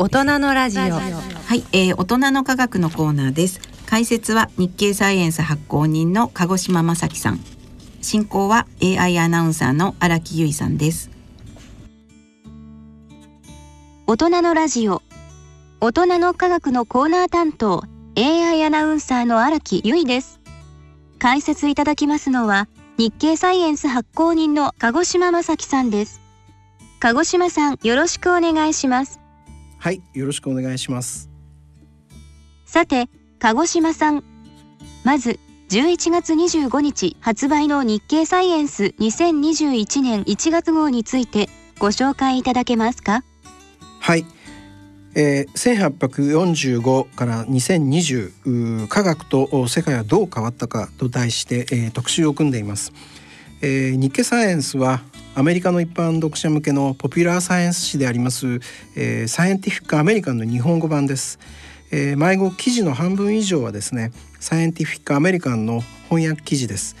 [0.00, 0.82] 大人のラジオ。
[0.94, 1.00] は
[1.56, 3.60] い、えー、大人の科学のコーナーです。
[3.84, 7.40] 解説は日経サイエンス発行人の鹿児島正樹さん。
[8.00, 11.10] 進行は AI アナウンサーの荒木由衣さんです。
[14.06, 15.02] 大人のラジオ。
[15.80, 17.82] 大人の科学のコーナー担当
[18.16, 20.38] AI アナウンサーの荒木由衣です。
[21.18, 22.68] 解説いただきますのは
[22.98, 26.20] 日経サイエンス発行人の鹿児島正樹さんです。
[27.00, 29.17] 鹿児島さんよろしくお願いします
[29.78, 31.30] はいよろしくお願いします。
[32.66, 34.24] さて鹿児島さん。
[35.04, 35.38] まず
[35.70, 43.22] 11月25日発売の日経サイエンス2021年1月号についてご紹介いただけますか？
[44.00, 44.24] はい。
[45.14, 52.92] えー、1845から2020科学と世界はどう変わったかと題して、えー、特集を組んでいます、
[53.60, 55.00] えー、日経サイエンスは
[55.38, 58.58] アメリカの一般読者向けのポピュラーサイエンス誌であります、
[58.96, 61.38] えー、サイエンティフィックアメリカンの日本語版です、
[61.92, 66.96] えー、迷子記事の半分以上はですねサイエンティフィックアメリカンの翻訳記事です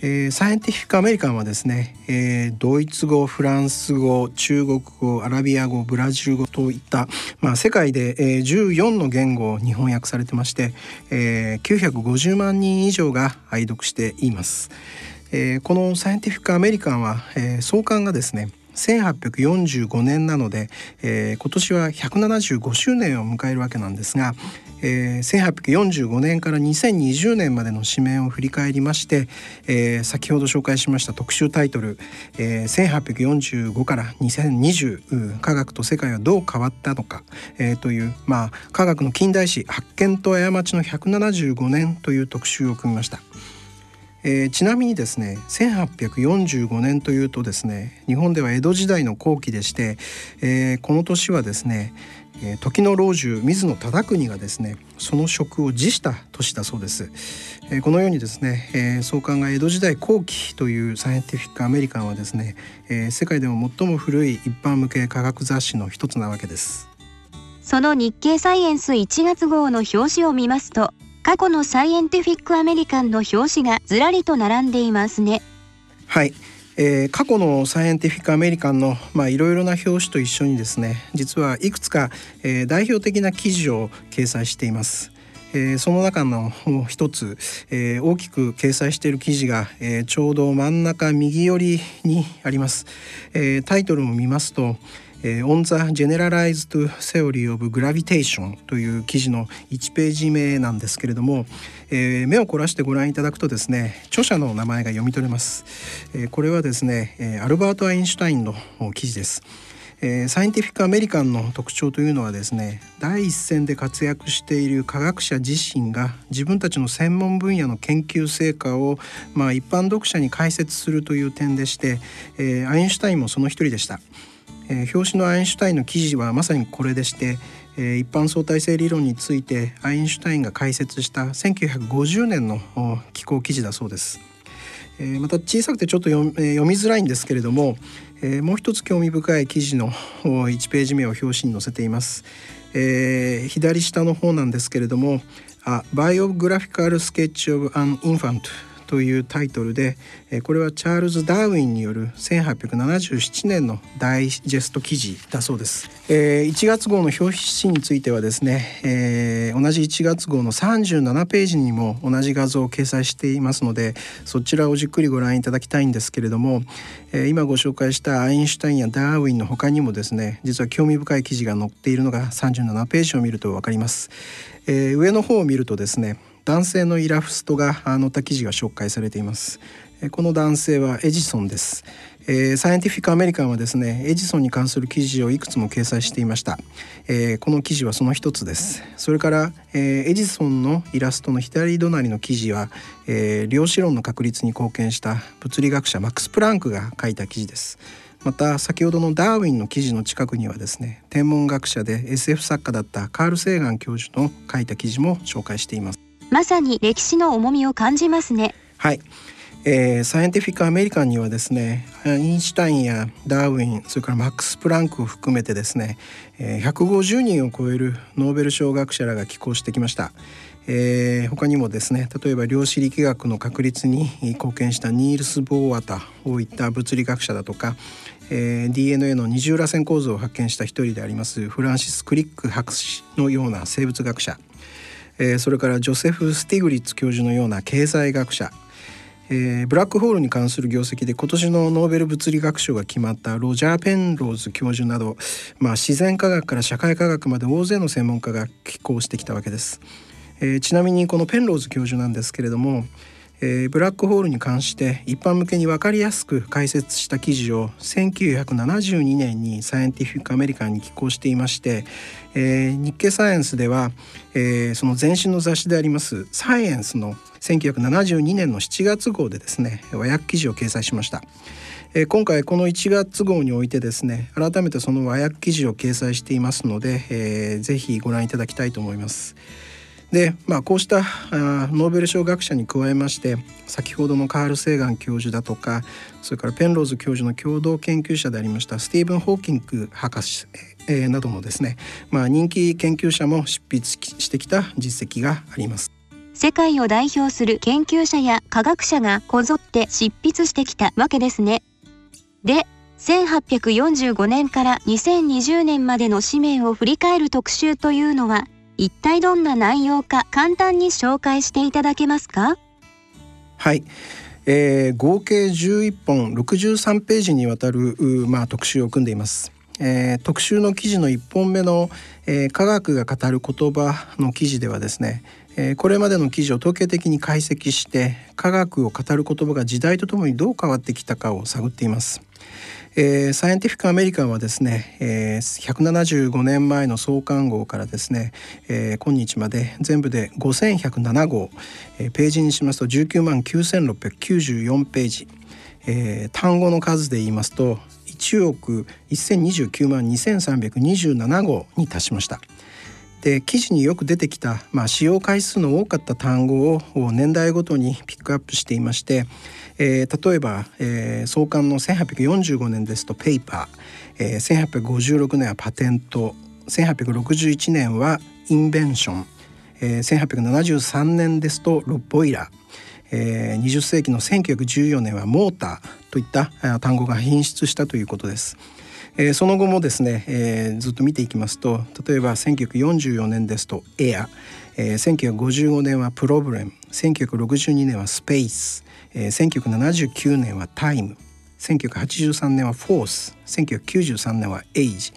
[0.00, 7.08] えー、サイエンティフィックアメリカンはですね、えー、ドイツ語フランス語中国語アラビア語ブラジル語といった、
[7.40, 10.72] まあ、世界で、えー、14の言語に翻訳されてまして、
[11.10, 14.70] えー、950万人以上が愛読しています。
[15.32, 20.68] えー、このサイエンティフィックアメリカンは、えー、創刊がですね1845年なので、
[21.02, 24.34] えー、今年は175周年を迎えるわけなんですが、
[24.82, 29.28] えー、1845年から2020年までの紙面を振り返りまして、
[29.66, 31.98] えー、先ほど紹介しました特集タイトル
[32.38, 37.24] 「えー、1845から2020科学と世界はどう変わったのか」
[37.58, 43.20] えー、という、まあ、科学の近代史発見と過ちの175年という特集を組みました。
[44.24, 49.96] えー、ちなみにですね1845年というとですね日本では江戸時代の後期でして、
[50.42, 51.94] えー、この年はですね、
[52.42, 57.10] えー、時の老中水野忠国がですねその職を辞した年だそうです、
[57.70, 62.56] えー、このようにですね、えー、創刊が江戸時代後期というサイエンティフィックアメリカンはですね、
[62.88, 66.88] えー、世界でも最も古い一般向け科学雑誌の一つなわけです。
[67.68, 70.94] その日経サイエンス1月号の表紙を見ますと
[71.28, 75.42] 過去のサイエンティフィックアメリカンの表紙がずらりと並んでいますね。
[76.06, 76.32] はい、
[76.78, 82.08] えー、過去のサイエンティフィックアメリカンのまあいろいろな表紙と一緒にですね実はいくつか、
[82.42, 85.12] えー、代表的な記事を掲載しています。
[85.52, 86.50] えー、その中の
[86.88, 87.36] 一つ、
[87.70, 92.86] えー、大きく掲載している記事が、えー、ちょうど真ん中右寄りにあります、
[93.34, 94.76] えー、タイトルを見ますと
[95.22, 101.46] えー、On the Generalized Theory of Gravitation という記事の1ページ目なんですけれども、
[101.90, 105.64] えー、目を凝らしてご覧いただくとですね著者の名前が読み取れます、
[106.14, 108.54] えー、これはですね、え、アルバート・アインシュタインの
[108.94, 109.42] 記事です
[110.00, 118.98] え、サイエンティフィック・アメリカンの特徴というのはですね第一線で活躍している科学者自身が自分たちの専門分野の研究成果を、
[119.34, 121.98] まあ、一般読者に解説するという点でして、
[122.38, 124.00] えー、アインシュタインもその一人でした。
[124.68, 127.38] えー、表紙のアインシュタインの記事はまさにこれでして、
[127.76, 132.60] えー、一般相対性理論についてアインシュタインが解説した1950年の
[133.12, 134.20] 寄稿記事だそうです。
[135.00, 137.76] えー、また小さくてちょっと読,、えー、読みづらいんですけれども、
[138.20, 139.90] えー、もう一つ興味深い記事の
[140.24, 142.24] 1ページ目を表紙に載せています。
[142.74, 145.22] えー、左下の方なんですけれども
[145.64, 148.42] 「A Biographical Sketch of an Infant」
[148.88, 149.96] というタイトルで
[150.42, 155.88] これはチャールズ・ダーウィンによる1877年のダイジェスト記事だそうです。
[156.08, 157.18] 1月号の表
[157.62, 163.94] 紙についてはですね同じ1月号の37ページにも同じ画像を掲載していますので
[164.24, 166.62] そちらをじっくりご覧いただきたいんですけれども
[167.28, 174.08] 今ご紹介したアインシュタインやダーウィンの他にもですね実は興味深い記事が載っているのが37ページを見ると分かります。
[174.66, 176.18] 上の方を見るとですね
[176.48, 179.60] 男性のイラストが載った記事が紹介されています。
[180.10, 181.84] この男性はエジソンです、
[182.26, 186.56] えー、サイエンティフィックアメリカンはですねエジソンに関する記事をいくつも掲載していました、
[187.06, 188.82] えー、この記事はその一つです。
[188.96, 192.70] それから、えー、エジソンのイラストの左隣の記事は、
[193.06, 197.78] え量子論の確立に貢献した物理学者マックス・プランクが書いた記事です。
[198.24, 206.07] また先ほどのダーウィンの記事の近くにはですね天文学者で SF 作家だったカール・セーガン教授の書いた記事も紹介しています。
[206.30, 208.54] まさに歴史の重みを感じますね。
[208.76, 209.00] はい、
[209.64, 215.98] えー、サイエンティフィックアメリカンにはですねアインシュタインやダーウィンそれからマックス・プランクを含めてですね、
[216.38, 220.12] えー、150人を超えるノーベル賞学者らが寄稿してきました。
[220.70, 227.74] えー、他にもですね例えば量子力学の確立に貢献したニールス・ボーアタをいった物理学者だとか、
[228.30, 234.38] えー、DNA の二重らせん構造を発見した一人でありますフランシス・クリック博士のような生物学者、
[235.18, 238.50] えー、それからジョセフ・スティグリッツ教授のような経済学者
[239.30, 245.18] えー、ブラックホールに関する業績で今年のノーベル物理学賞が決まったロジャー・ペンローズ教授など、
[245.58, 249.80] まあ、自然科学から社会科学まで大勢の専門家が寄稿してきたわけです。
[250.40, 252.86] えー、ちなみにこのペンローズ教授なんですけれども、
[253.40, 261.84] えー、ブラックホールに関して一般向けに分かりやすく解説した記事を1972年にサイエンティフィック・アメリカンに寄稿していまして、
[262.34, 263.90] えー、日経サイエンスでは、
[264.34, 271.22] えー、その前身の雑誌でありますサイエンスの1972年の7月号でですね和訳記事を掲載しました。
[271.94, 279.36] えー、今回この1月号においてですね改めてその和訳記事を掲載していますので、えー、ぜひご覧いただきたいと思います。
[280.12, 281.02] で、まあ、こうしたあ
[281.70, 285.82] ノーベル賞学者に加えまして先ほどのカール・セーガン教授だとか
[286.22, 290.46] それからペンローズ教授の共同研究者でありましたスティーブン・ホーキング博士、
[290.88, 291.76] えー、などのですね、
[292.10, 295.92] まあ、人気研究者も執筆してきた実績があります。
[296.34, 301.64] 世界を代表する研究者や科学者がこぞって執筆してきたわけですね。
[302.44, 302.64] で、
[302.98, 308.44] 1845年から2020年までの紙面を振り返る特集というのは
[308.78, 312.56] 一体どんな内容か簡単に紹介していただけますか？
[313.56, 313.82] はい、
[314.46, 317.96] えー、合計11本63ページにわたる、
[318.28, 319.50] まあ、特集を組んでいます。
[319.80, 321.90] えー、特集の記事の1本目の、
[322.26, 325.22] えー、科学が語る言葉の記事ではですね、
[325.56, 332.20] えー、これまでの記事を統計的に解析して科学を語る言葉が時代とともにどう変わってきたかを探っています。
[332.96, 338.32] えー、サイエンティフィック・アメリカンはですね、えー、175年前の創刊号からですね、
[338.68, 341.50] えー、今日まで全部で5107号、
[341.98, 345.28] えー、ページにしますと19万9694ページ、
[345.86, 352.40] えー、単語の数で言いますと1億1029万2327号に達しました。
[353.22, 359.26] で記事によく出てきた、まあ、使用回数の多かった単語を年代ごとにピックアップしていまして、
[359.78, 366.34] えー、例えば、えー、創刊の1845年ですとペーパー、えー、1856年はパテント
[366.68, 368.18] 1861年は
[368.48, 369.26] インベンション、
[369.80, 372.58] えー、1873年ですとロッボイラー
[373.10, 376.50] えー、20世紀の1914年はモーターといった
[376.80, 378.56] 単語が品質したということです。
[379.20, 384.28] えー、その後もですね、えー、ずっと見ていきますと例えば1944年ですとエア、
[384.76, 388.84] えー、1955年はプロブレム1962年はスペース、
[389.14, 391.16] えー、1979年はタイム
[391.58, 395.12] 1983年はフォース1993年はエイジ、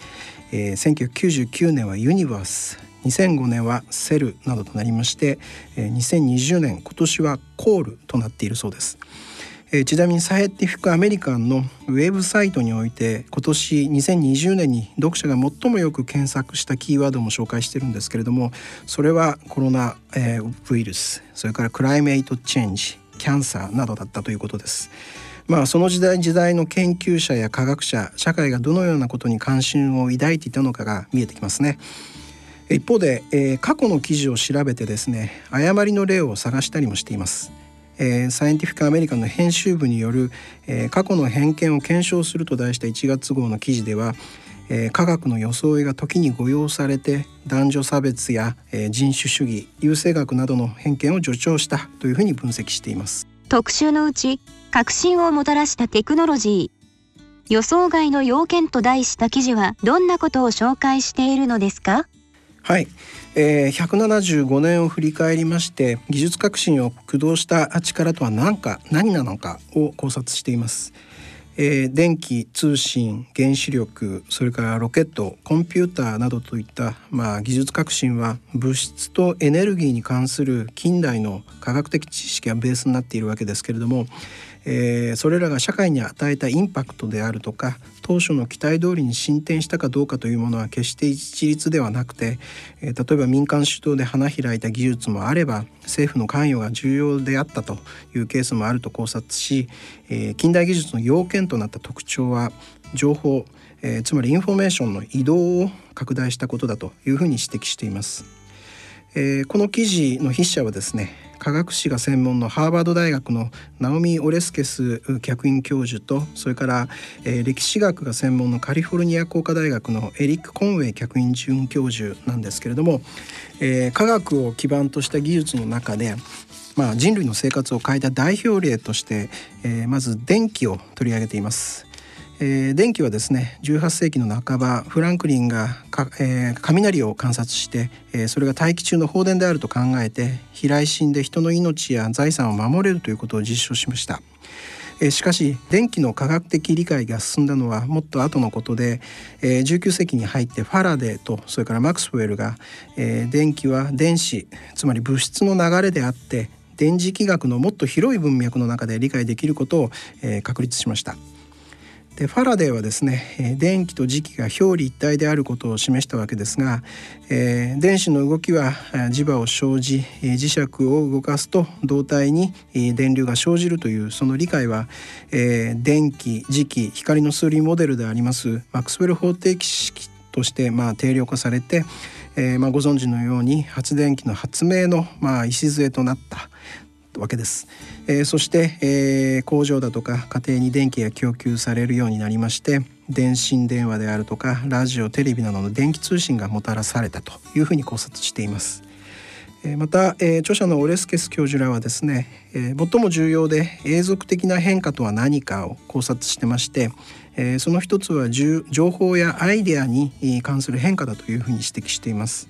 [0.50, 5.38] えー、1999年はユニバース2005年はセルなどとなりまして、
[5.76, 8.98] えー、2020年今年はコールとなっているそうです。
[9.74, 18.50] えちなみにサイエンティフィックアメリカンのウェブサイトにおいて今年2020年に読者が最もよく検索したキーワードも紹介してるんですけれども
[18.84, 20.40] それはコロナ、え
[20.70, 24.90] ウイルスそれからクライメイトチェンジキャンサーなどだったということです。
[25.48, 31.78] まあ、その時代時代の研究者や科学者社会がどのようなことに関心を抱いていたのかが見えてきますね。
[32.68, 37.61] 一方で、えー、過去の記事を調べてですね誤りの例を探したりもしています。
[37.98, 40.30] えー、サイエンティフィック・アメリカンの編集部による、
[40.66, 44.14] えー、過去の偏見を検証すると題した1月号の記事では、
[44.68, 53.26] えー、科学の装いが時に誤用されて男女差別や、えー、人種主義優生学などの偏見を助長したというふうに分析しています。
[53.48, 56.82] 特集のうち革新をもたらしたテクノロジー
[57.52, 62.06] 予想外の要件と題した記事はどんなことを紹介しているのですか？
[62.62, 62.86] はい、
[63.34, 70.92] えー、175年を振り返りまして技術革新を駆動した力とは何か何なのかを考察しています。
[71.56, 84.06] えー、電気通信原子力それからロケットコンピューターなどといった、まあ、技術革新は物質とエネルギーに関する近代の科学的知識がベースになっているわけですけれども
[84.64, 92.38] えー、それらが社会に与えたインパクトであるとか当初の期待通りに進展したかどうかというものは決して一律ではなくて、
[92.80, 97.78] えー、例えば民間主導で花開いた技術もあれば政府の関与が重要であったと
[98.14, 99.68] いうケースもあると考察し、
[100.08, 102.52] えー、近代技術の要件となった特徴は
[102.94, 103.46] 情報、
[103.80, 108.42] えつまりインフォメーションの移動を拡大したことだというふうに指摘しています。
[109.14, 116.88] えー、この記事の筆者はですね科学史が専門のハーバード大学のナオミ・オレスケス客員教授とそれから、
[117.24, 123.00] えー、歴史学が専門のカリフォルニア工科大学のエリック・コンウェイ客員准教授なんですけれども、
[123.58, 126.14] えー、科学を基盤とした技術の中で
[126.76, 129.28] まあ、人類の生活を変えた代表例として、
[129.62, 131.91] えー、まず電気を取り上げています。
[132.44, 144.20] えー、電気はですね18世紀の半ばフランクリンがか、えー、雷を観察して、えー、それが大気中の放電であると考えて飛来心で人の命や財産を守れるということを実証しました。
[145.00, 149.00] えしかし電気の科学的理解が進んだのはもっと後のことで、
[149.40, 152.56] え19世紀に入ってファラデーとそれからマクスウェルが、
[152.96, 154.46] え電気は電子
[154.76, 159.90] つまり物質の流れであって電磁気学のもっと広い文脈の中で理解できることを、
[160.22, 161.16] え確立しました。
[162.16, 166.82] でファラデーはですね電気と磁気が表裏一体であることを示したわけですが、
[167.30, 168.72] えー、電子の動きは
[169.10, 172.52] 磁場を生じ磁石を動かすと導体に
[172.94, 174.88] 電流が生じるというその理解は、
[175.30, 181.84] えー、電気磁気光の数理モデルでありますマックスウェル方程式としてまあ定量化されて、
[182.36, 186.50] えー、まあご存知のように発電機の発明のまあ礎となった。
[187.18, 187.66] わけです。
[188.06, 198.82] えー、そして、えー、工場だとか家庭に電気が供給されるようになりまして電信電話であるとかラジオテレビなどの電気通信がもたらされたというふうに考察しています。
[199.76, 206.90] また、えー、著者のオレスケス教授らはですね、えー、最も重要で永続的な変化とは何かを考察してまして、
[207.36, 210.10] えー、その一つは情報やアイデアに
[210.42, 212.48] 関する変化だというふうに指摘しています。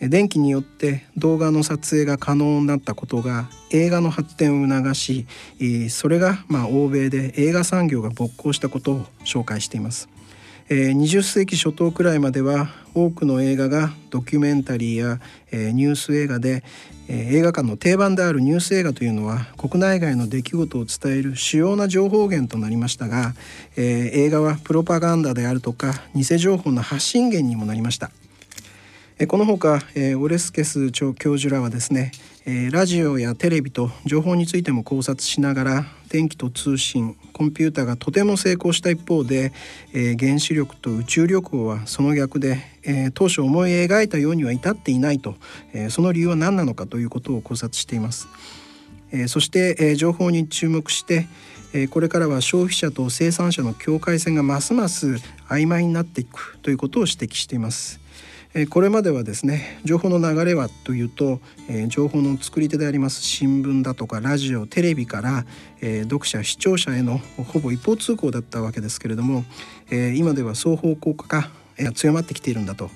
[0.00, 5.26] 電気によって動画の撮影が可能になったことが映画の発展を促し
[5.88, 10.08] それがま欧米で映画産業が勃興したことを紹介しています。
[10.68, 15.20] 20世紀初頭くらいまでは多くの映画がドキュメンタリーや
[15.72, 16.64] ニュース映画で
[17.06, 23.34] 映画館の定番であるニュース映画というのは国内外の出来事を伝える主要な情報源となりましたが
[23.76, 28.10] 映画はプロパガンダであるとか偽情報の発信源にもなりました。
[29.28, 29.80] このほか
[30.18, 32.10] オレスケス長教授らはですね
[32.72, 39.52] ラジオやテレビと情報についても考察しながら電気と通信コンピューターがとても成功した一方で
[39.92, 45.36] え原子力と宇宙旅行はその逆でえ当初思い描いたようには至っていないと
[45.72, 48.26] えその理由は何なのかということを考察しています。
[49.12, 51.28] えそしてえ情報に注目して
[51.72, 55.18] えこれからは消費者と生産者の境界線がますます
[55.48, 58.03] 曖昧になっていくということを指摘しています。
[58.70, 65.44] これまではですね情報の流れはというと、え情報の作り手であります新聞だとかラジオテレビから、
[65.80, 69.44] え読者視聴者へのほぼ一方通行だったわけですけれども、
[69.90, 72.90] え今では双方向化が強まってきているんだと、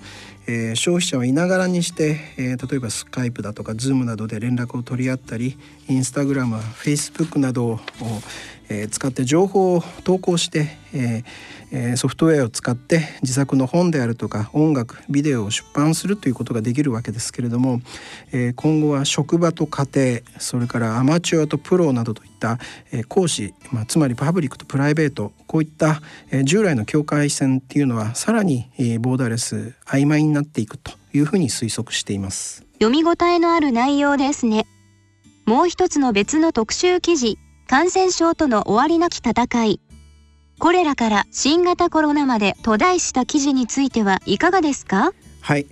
[0.46, 5.58] え消費者はいながらにして、え例えばスカイプだとかズームなどで連絡を取り合ったり
[5.88, 7.80] インスタグラムフェイスブックなどを、
[8.70, 11.58] え使って情報を投稿して、えー
[11.96, 17.82] ソフトウェアを使って自作の本であるとか音楽ビデオを出版するということができるわけですけれども、
[18.32, 22.58] え今後は職場と家庭それからアマチュアとプロなどといった、
[22.90, 32.64] え講師、まあ、つまりパブリックとプライベートこういった、え従来の境界線っていうのはさらに、えボーダーレス曖昧になっていくというふうに推測しています。
[32.80, 34.66] 読み応えのある内容ですね。
[35.48, 39.80] もう一つの別の特集記事感染症との終わりなき戦い
[40.58, 45.14] これらから新型コロナまでと題した記事についてはいかがですか？
[45.40, 45.64] はい、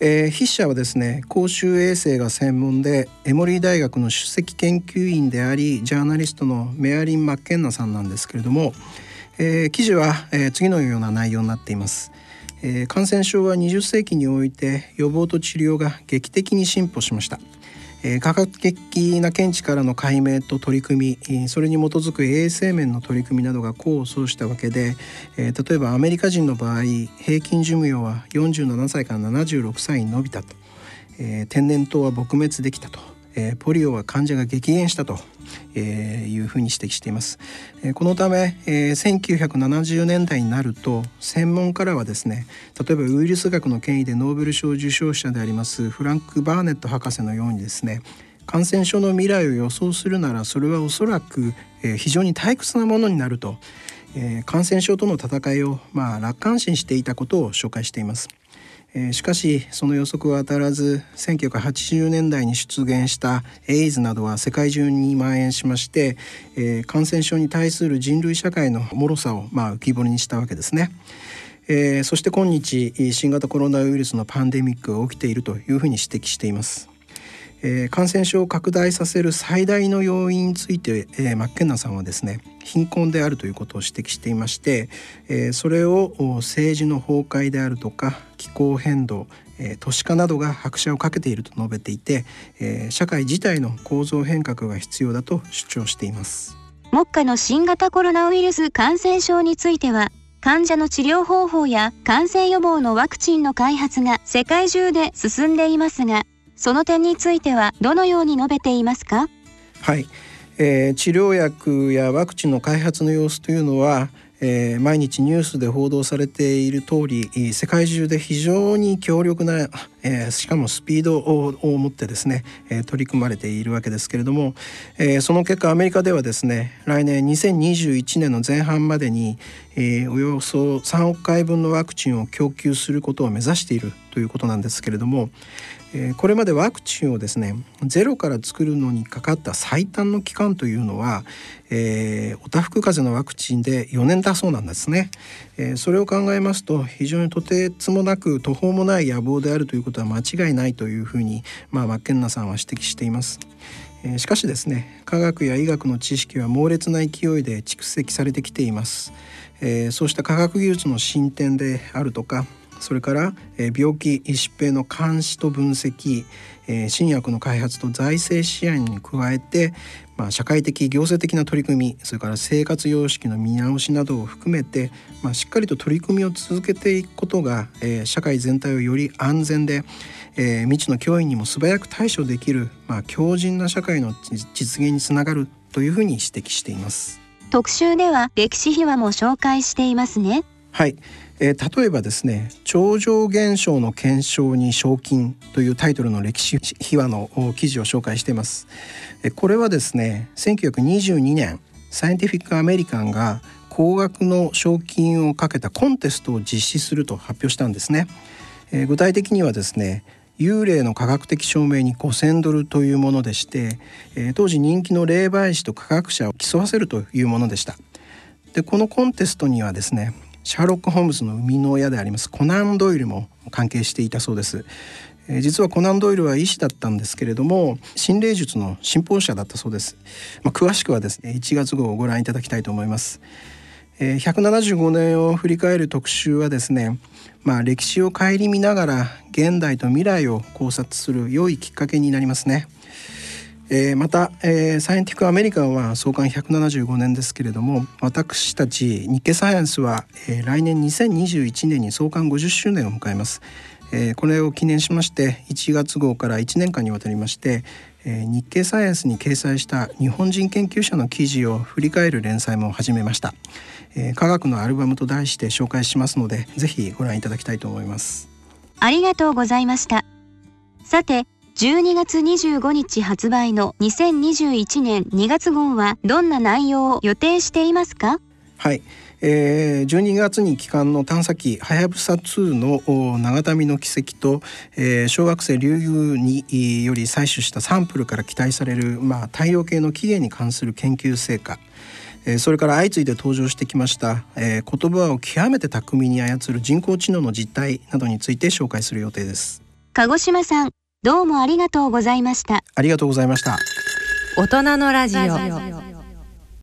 [0.00, 8.74] えー、筆者はですね公衆衛生が専門でエモリー大学の首席研究員でありジャーナリストのメアリン・マッケンナさんなんですけれども、
[9.38, 12.12] えー、記事は、えー、次のような内容になっています。
[12.60, 17.40] えー、感染症は20世紀において予防と治療が劇的に進歩しました。
[18.04, 24.96] え、科学的な見地からの解明と取り組みそれに基づく衛生面の取り組みなどが功を奏したわけで、
[25.36, 30.54] え、例えばアメリカ人の場合平均寿命は47歳から76歳に伸びたと、
[31.18, 33.21] え、天然痘は撲滅できたと。
[33.34, 35.18] えー、ポリオは患者が激減したと、
[35.74, 37.38] えー、いうふうに指摘しています、
[37.82, 42.46] えー、このため、えー、1970年代になると専門家らはですね
[42.78, 48.02] 例えばウイルス学の権威でノーベル賞受賞者でありますフランク・バーネット博士のようにですね
[48.46, 53.56] 感染症の未来を予想するならそれはおそらく、えー、非常に退屈なものになると、
[54.16, 58.28] えー、感染症との戦いを、まあ、楽観視していたことを紹介しています。
[58.94, 66.16] えしかしその予測は当たらず1980年代に出現したエイズなどは世界中に蔓延しまして、
[66.56, 70.90] え感染症に対する人類社会の脆さをまあ浮き彫りにしたわけですね。
[71.68, 76.91] え、そして今日新型コロナウイルスのパンデミックが起きているというふうに指摘しています。
[77.62, 84.88] えー、感染症を拡大させる最大の要因について、えー、マッケンナさんはですね貧困であるということを指摘していまして、
[85.28, 89.26] えー、それを政治の崩壊であるとか気候変動、
[89.58, 92.24] えー、都市化などが拍車をかけていると述べていて、
[92.60, 96.56] えー、社会自体の構造変革が必要だと主張しています。
[96.90, 100.10] 目下の新型コロナウイルス感染症については
[100.42, 106.24] 患者の治療方法や感染予防のワクチンの開発が世界中で進んでいますが
[106.62, 109.28] その点についてはどのように述べていますか？
[109.80, 110.06] はい、
[110.58, 114.10] えー、治療薬やワクチンの開発の様子というのは
[114.44, 119.68] えー、毎日ニュースで報道されている通り世界中で非常に強力な、
[120.02, 124.54] えー、しかもスピードを持ってですね、えー、取り組まれているわけですけれども、
[124.98, 129.38] えー、その結果アメリカではですね来年2021年の前半までに、
[129.76, 135.30] え、およそ3億回分のワクチンを供給することを目指しているということなんですけれども、
[135.94, 141.22] えこれまでワクチンをですねゼロから作るのにかかった最短の期間というのは、
[141.70, 145.10] え、おたふく風邪のワクチンで4年だそうなんですね、
[145.58, 153.38] え、それを考えますと非常にとてつもなく途方もない野望であるということとは間違いないというふうに、まあ、マッケンナさんは指摘しています。
[154.04, 157.08] えしかしですね科学や医学の知識は猛烈な勢い
[157.42, 159.12] で蓄積されてきています、
[159.60, 162.44] えー、そうした科学技術の進展であるとか
[162.82, 166.24] それから、え病気疾病の監視と分析、
[166.66, 169.72] え新薬の開発と財政支援に加えて、
[170.16, 179.84] まあ、社会的行政的な取り組みそれから生活様式の見直しなどを含めて、まあ、しっかりと取り組みを続けていくことが、え社会全体をより安全で、
[180.36, 184.12] え未知の脅威にも素早く対処できる、まあ、強靭な社会の
[184.54, 187.20] 実現につながるというふうに指摘しています。
[187.50, 190.42] 特集では歴史秘話も紹介していますね。
[190.72, 190.96] はい、
[191.44, 198.68] えー、例えばですね超常現象の検証に賞金というタイトルの歴史秘話の記事を紹介しています、
[199.24, 201.58] えこれはですね1922年
[201.90, 208.06] サイエンティフィック・アメリカンが高額の賞金をかけたコンテストを実施すると発表したんですね、
[208.70, 210.04] えー、具体的にはですね
[210.38, 213.80] 幽霊の科学的証明に5,000ドルというものでして、
[214.14, 217.74] えー、当時人気の霊媒師と科学者を競わせるというものでした。
[218.52, 224.64] でこのコンテストにはですねシャーロック・ホームズの生みの親でありますコナン・ドイルも関係していたそうです。
[225.28, 229.96] 実はコナン・ドイルは医師だったんですけれども心霊術の信奉者だったそうです、
[230.42, 233.20] まあ、詳しくはですね1月号をご覧いただきたいと思います、
[234.00, 236.98] えー、175年を振り返る特集はですね
[237.44, 242.66] まあ歴史を顧みながら現代と未来を考察する良いきっかけになりますね。
[243.74, 253.40] えー、また、えー、サイエンティックアメリカンは創刊175年ですけれども私たち日経サイエンスは、えー、来年2021年に創刊50周年を迎えます、
[253.90, 257.64] えー、これを記念しまして1月号から1年間にわたりまして、
[258.04, 263.32] えー、日経サイエンスに掲載した日本人研究者の記事を振り返る連載も始めました、
[263.96, 268.28] えー、科学のアルバムと題して紹介しますのでぜひご覧いただきたいと思います。
[268.80, 270.04] ありがとうございました。
[270.84, 271.24] さて
[271.54, 278.20] 12月25日発売の2021年2月号はどんな内容を予定していますか？
[278.56, 278.82] はい、
[279.20, 284.40] えー、12月に帰還の探査機はやぶさ2の長旅の軌跡と、
[284.76, 291.58] えー、小学生竜宮により採取したサンプルから期待される、まあ、太陽系の起源に関する研究成果。
[292.38, 299.60] それから相次いで登場してきました、えー、言葉を極めて巧みに操る人工知能の実態などについて紹介する予定です。
[299.92, 300.70] 鹿児島さん
[301.04, 302.62] どうもありがとうございました。
[302.76, 303.58] ありがとうございました。
[304.36, 305.91] 大人のラジオ